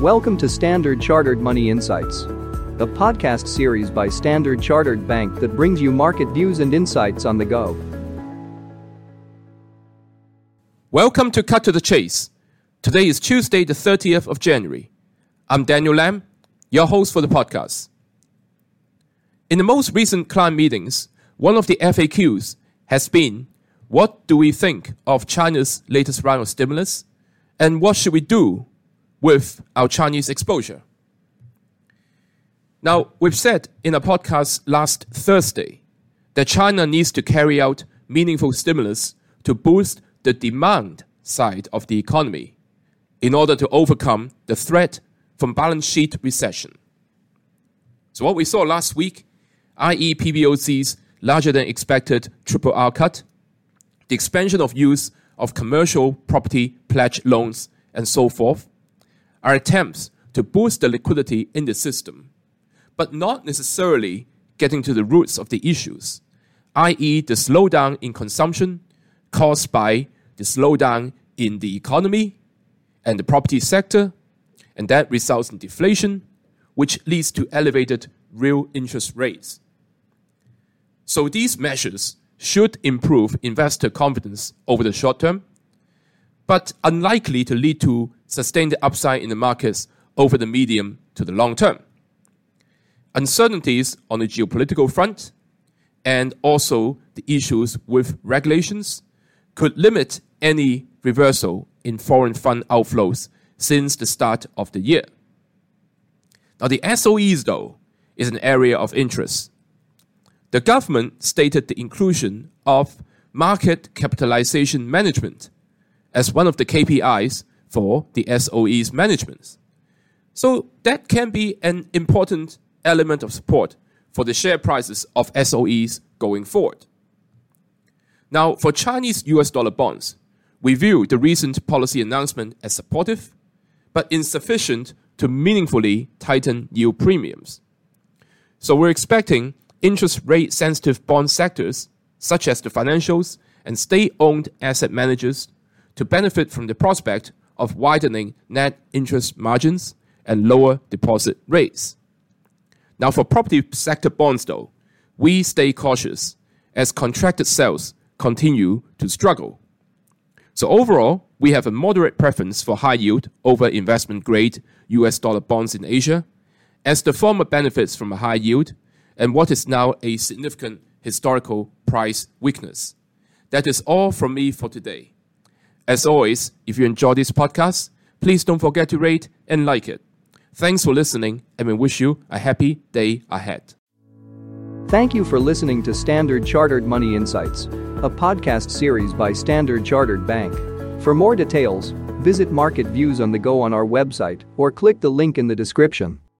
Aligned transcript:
Welcome 0.00 0.38
to 0.38 0.48
Standard 0.48 0.98
Chartered 0.98 1.42
Money 1.42 1.68
Insights, 1.68 2.22
a 2.22 2.86
podcast 2.86 3.46
series 3.46 3.90
by 3.90 4.08
Standard 4.08 4.62
Chartered 4.62 5.06
Bank 5.06 5.40
that 5.40 5.54
brings 5.54 5.78
you 5.78 5.92
market 5.92 6.26
views 6.28 6.60
and 6.60 6.72
insights 6.72 7.26
on 7.26 7.36
the 7.36 7.44
go. 7.44 7.76
Welcome 10.90 11.30
to 11.32 11.42
Cut 11.42 11.64
to 11.64 11.72
the 11.72 11.82
Chase. 11.82 12.30
Today 12.80 13.08
is 13.08 13.20
Tuesday, 13.20 13.62
the 13.62 13.74
30th 13.74 14.26
of 14.26 14.40
January. 14.40 14.90
I'm 15.50 15.66
Daniel 15.66 15.94
Lam, 15.94 16.22
your 16.70 16.86
host 16.86 17.12
for 17.12 17.20
the 17.20 17.28
podcast. 17.28 17.90
In 19.50 19.58
the 19.58 19.64
most 19.64 19.92
recent 19.92 20.30
client 20.30 20.56
meetings, 20.56 21.10
one 21.36 21.56
of 21.56 21.66
the 21.66 21.76
FAQs 21.78 22.56
has 22.86 23.10
been 23.10 23.48
what 23.88 24.26
do 24.26 24.38
we 24.38 24.50
think 24.50 24.94
of 25.06 25.26
China's 25.26 25.82
latest 25.90 26.24
round 26.24 26.40
of 26.40 26.48
stimulus 26.48 27.04
and 27.58 27.82
what 27.82 27.96
should 27.96 28.14
we 28.14 28.22
do 28.22 28.64
with 29.20 29.60
our 29.76 29.88
Chinese 29.88 30.28
exposure? 30.28 30.82
Now, 32.82 33.12
we've 33.20 33.36
said 33.36 33.68
in 33.84 33.94
a 33.94 34.00
podcast 34.00 34.62
last 34.64 35.06
Thursday 35.12 35.82
that 36.34 36.46
China 36.46 36.86
needs 36.86 37.12
to 37.12 37.22
carry 37.22 37.60
out 37.60 37.84
meaningful 38.08 38.52
stimulus 38.52 39.14
to 39.44 39.54
boost 39.54 40.00
the 40.22 40.32
demand 40.32 41.04
side 41.22 41.68
of 41.72 41.86
the 41.88 41.98
economy 41.98 42.56
in 43.20 43.34
order 43.34 43.54
to 43.54 43.68
overcome 43.68 44.30
the 44.46 44.56
threat 44.56 45.00
from 45.36 45.52
balance 45.52 45.84
sheet 45.84 46.16
recession. 46.22 46.78
So, 48.12 48.24
what 48.24 48.34
we 48.34 48.44
saw 48.44 48.62
last 48.62 48.96
week, 48.96 49.26
i.e., 49.76 50.14
PBOC's 50.14 50.96
larger 51.20 51.52
than 51.52 51.66
expected 51.66 52.32
triple 52.46 52.72
R 52.72 52.90
cut, 52.90 53.22
the 54.08 54.14
expansion 54.14 54.62
of 54.62 54.76
use 54.76 55.10
of 55.36 55.52
commercial 55.52 56.14
property 56.14 56.76
pledge 56.88 57.20
loans, 57.26 57.68
and 57.92 58.08
so 58.08 58.28
forth, 58.28 58.69
are 59.42 59.54
attempts 59.54 60.10
to 60.32 60.42
boost 60.42 60.80
the 60.80 60.88
liquidity 60.88 61.48
in 61.54 61.64
the 61.64 61.74
system, 61.74 62.30
but 62.96 63.12
not 63.12 63.44
necessarily 63.44 64.26
getting 64.58 64.82
to 64.82 64.94
the 64.94 65.04
roots 65.04 65.38
of 65.38 65.48
the 65.48 65.68
issues, 65.68 66.20
i.e., 66.76 67.20
the 67.22 67.34
slowdown 67.34 67.96
in 68.00 68.12
consumption 68.12 68.80
caused 69.30 69.72
by 69.72 70.06
the 70.36 70.44
slowdown 70.44 71.12
in 71.36 71.58
the 71.60 71.76
economy 71.76 72.38
and 73.04 73.18
the 73.18 73.24
property 73.24 73.60
sector, 73.60 74.12
and 74.76 74.88
that 74.88 75.10
results 75.10 75.50
in 75.50 75.58
deflation, 75.58 76.22
which 76.74 76.98
leads 77.06 77.32
to 77.32 77.48
elevated 77.52 78.06
real 78.32 78.68
interest 78.74 79.12
rates. 79.16 79.60
So 81.04 81.28
these 81.28 81.58
measures 81.58 82.16
should 82.38 82.78
improve 82.82 83.36
investor 83.42 83.90
confidence 83.90 84.52
over 84.68 84.84
the 84.84 84.92
short 84.92 85.18
term, 85.18 85.44
but 86.46 86.72
unlikely 86.84 87.44
to 87.44 87.54
lead 87.54 87.80
to 87.80 88.12
sustained 88.30 88.74
upside 88.80 89.22
in 89.22 89.28
the 89.28 89.36
markets 89.36 89.88
over 90.16 90.38
the 90.38 90.46
medium 90.46 90.98
to 91.14 91.24
the 91.24 91.32
long 91.32 91.54
term. 91.54 91.78
Uncertainties 93.14 93.96
on 94.10 94.20
the 94.20 94.28
geopolitical 94.28 94.90
front 94.90 95.32
and 96.04 96.32
also 96.42 96.98
the 97.14 97.24
issues 97.26 97.76
with 97.86 98.18
regulations 98.22 99.02
could 99.54 99.76
limit 99.76 100.20
any 100.40 100.86
reversal 101.02 101.68
in 101.84 101.98
foreign 101.98 102.34
fund 102.34 102.66
outflows 102.68 103.28
since 103.56 103.96
the 103.96 104.06
start 104.06 104.46
of 104.56 104.70
the 104.72 104.80
year. 104.80 105.02
Now, 106.60 106.68
the 106.68 106.80
SOEs, 106.84 107.44
though, 107.44 107.78
is 108.16 108.28
an 108.28 108.38
area 108.38 108.76
of 108.76 108.94
interest. 108.94 109.50
The 110.50 110.60
government 110.60 111.22
stated 111.22 111.68
the 111.68 111.80
inclusion 111.80 112.50
of 112.64 113.02
market 113.32 113.94
capitalization 113.94 114.90
management 114.90 115.50
as 116.12 116.32
one 116.32 116.46
of 116.46 116.56
the 116.56 116.64
KPIs 116.64 117.44
for 117.70 118.06
the 118.12 118.26
SOE's 118.38 118.92
management. 118.92 119.56
So 120.34 120.70
that 120.82 121.08
can 121.08 121.30
be 121.30 121.56
an 121.62 121.88
important 121.94 122.58
element 122.84 123.22
of 123.22 123.32
support 123.32 123.76
for 124.12 124.24
the 124.24 124.34
share 124.34 124.58
prices 124.58 125.06
of 125.16 125.32
SOEs 125.32 126.00
going 126.18 126.44
forward. 126.44 126.86
Now, 128.30 128.54
for 128.56 128.72
Chinese 128.72 129.26
US 129.26 129.50
dollar 129.50 129.70
bonds, 129.70 130.16
we 130.60 130.74
view 130.74 131.06
the 131.06 131.18
recent 131.18 131.66
policy 131.66 132.02
announcement 132.02 132.54
as 132.62 132.74
supportive, 132.74 133.32
but 133.92 134.06
insufficient 134.10 134.94
to 135.16 135.28
meaningfully 135.28 136.08
tighten 136.18 136.68
yield 136.72 136.98
premiums. 136.98 137.60
So 138.58 138.74
we're 138.74 138.90
expecting 138.90 139.54
interest 139.80 140.20
rate 140.24 140.52
sensitive 140.52 141.06
bond 141.06 141.30
sectors, 141.30 141.88
such 142.18 142.46
as 142.46 142.60
the 142.60 142.70
financials 142.70 143.38
and 143.64 143.78
state 143.78 144.14
owned 144.20 144.48
asset 144.60 144.90
managers, 144.90 145.48
to 145.96 146.04
benefit 146.04 146.50
from 146.50 146.66
the 146.66 146.74
prospect 146.74 147.32
of 147.60 147.76
widening 147.76 148.34
net 148.48 148.80
interest 148.92 149.38
margins 149.38 149.94
and 150.24 150.48
lower 150.48 150.80
deposit 150.90 151.38
rates. 151.46 151.96
Now, 152.98 153.10
for 153.10 153.24
property 153.24 153.62
sector 153.72 154.10
bonds, 154.10 154.44
though, 154.44 154.70
we 155.16 155.42
stay 155.42 155.72
cautious 155.72 156.36
as 156.74 156.90
contracted 156.90 157.46
sales 157.46 157.94
continue 158.18 158.82
to 158.98 159.08
struggle. 159.08 159.60
So, 160.54 160.68
overall, 160.68 161.28
we 161.38 161.52
have 161.52 161.66
a 161.66 161.70
moderate 161.70 162.18
preference 162.18 162.62
for 162.62 162.76
high 162.76 162.94
yield 162.94 163.30
over 163.44 163.68
investment 163.68 164.24
grade 164.24 164.62
US 164.88 165.18
dollar 165.18 165.40
bonds 165.40 165.74
in 165.74 165.84
Asia, 165.84 166.24
as 166.84 167.02
the 167.02 167.12
former 167.12 167.44
benefits 167.44 167.94
from 167.94 168.12
a 168.12 168.16
high 168.16 168.34
yield 168.34 168.74
and 169.16 169.34
what 169.34 169.50
is 169.50 169.68
now 169.68 169.94
a 170.02 170.16
significant 170.16 170.80
historical 171.00 171.70
price 171.86 172.28
weakness. 172.40 172.94
That 173.50 173.66
is 173.66 173.80
all 173.82 174.12
from 174.12 174.34
me 174.34 174.50
for 174.50 174.68
today. 174.68 175.12
As 175.90 176.06
always, 176.06 176.52
if 176.68 176.78
you 176.78 176.86
enjoy 176.86 177.14
this 177.14 177.32
podcast, 177.32 177.90
please 178.20 178.44
don't 178.44 178.60
forget 178.60 178.88
to 178.90 178.96
rate 178.96 179.28
and 179.48 179.66
like 179.66 179.88
it. 179.88 180.00
Thanks 180.54 180.84
for 180.84 180.94
listening, 180.94 181.42
and 181.58 181.66
we 181.66 181.74
wish 181.74 181.98
you 181.98 182.22
a 182.30 182.38
happy 182.38 182.76
day 182.92 183.22
ahead. 183.28 183.74
Thank 184.86 185.14
you 185.14 185.24
for 185.24 185.40
listening 185.40 185.82
to 185.82 185.92
Standard 185.92 186.46
Chartered 186.46 186.86
Money 186.86 187.16
Insights, 187.16 187.64
a 187.64 188.08
podcast 188.08 188.70
series 188.70 189.12
by 189.12 189.32
Standard 189.32 189.84
Chartered 189.84 190.28
Bank. 190.28 190.54
For 191.02 191.12
more 191.12 191.34
details, 191.34 191.90
visit 192.22 192.52
Market 192.52 192.86
Views 192.86 193.20
on 193.20 193.32
the 193.32 193.40
Go 193.40 193.60
on 193.60 193.72
our 193.72 193.84
website 193.84 194.42
or 194.56 194.70
click 194.70 195.00
the 195.00 195.10
link 195.10 195.38
in 195.38 195.48
the 195.48 195.56
description. 195.56 196.20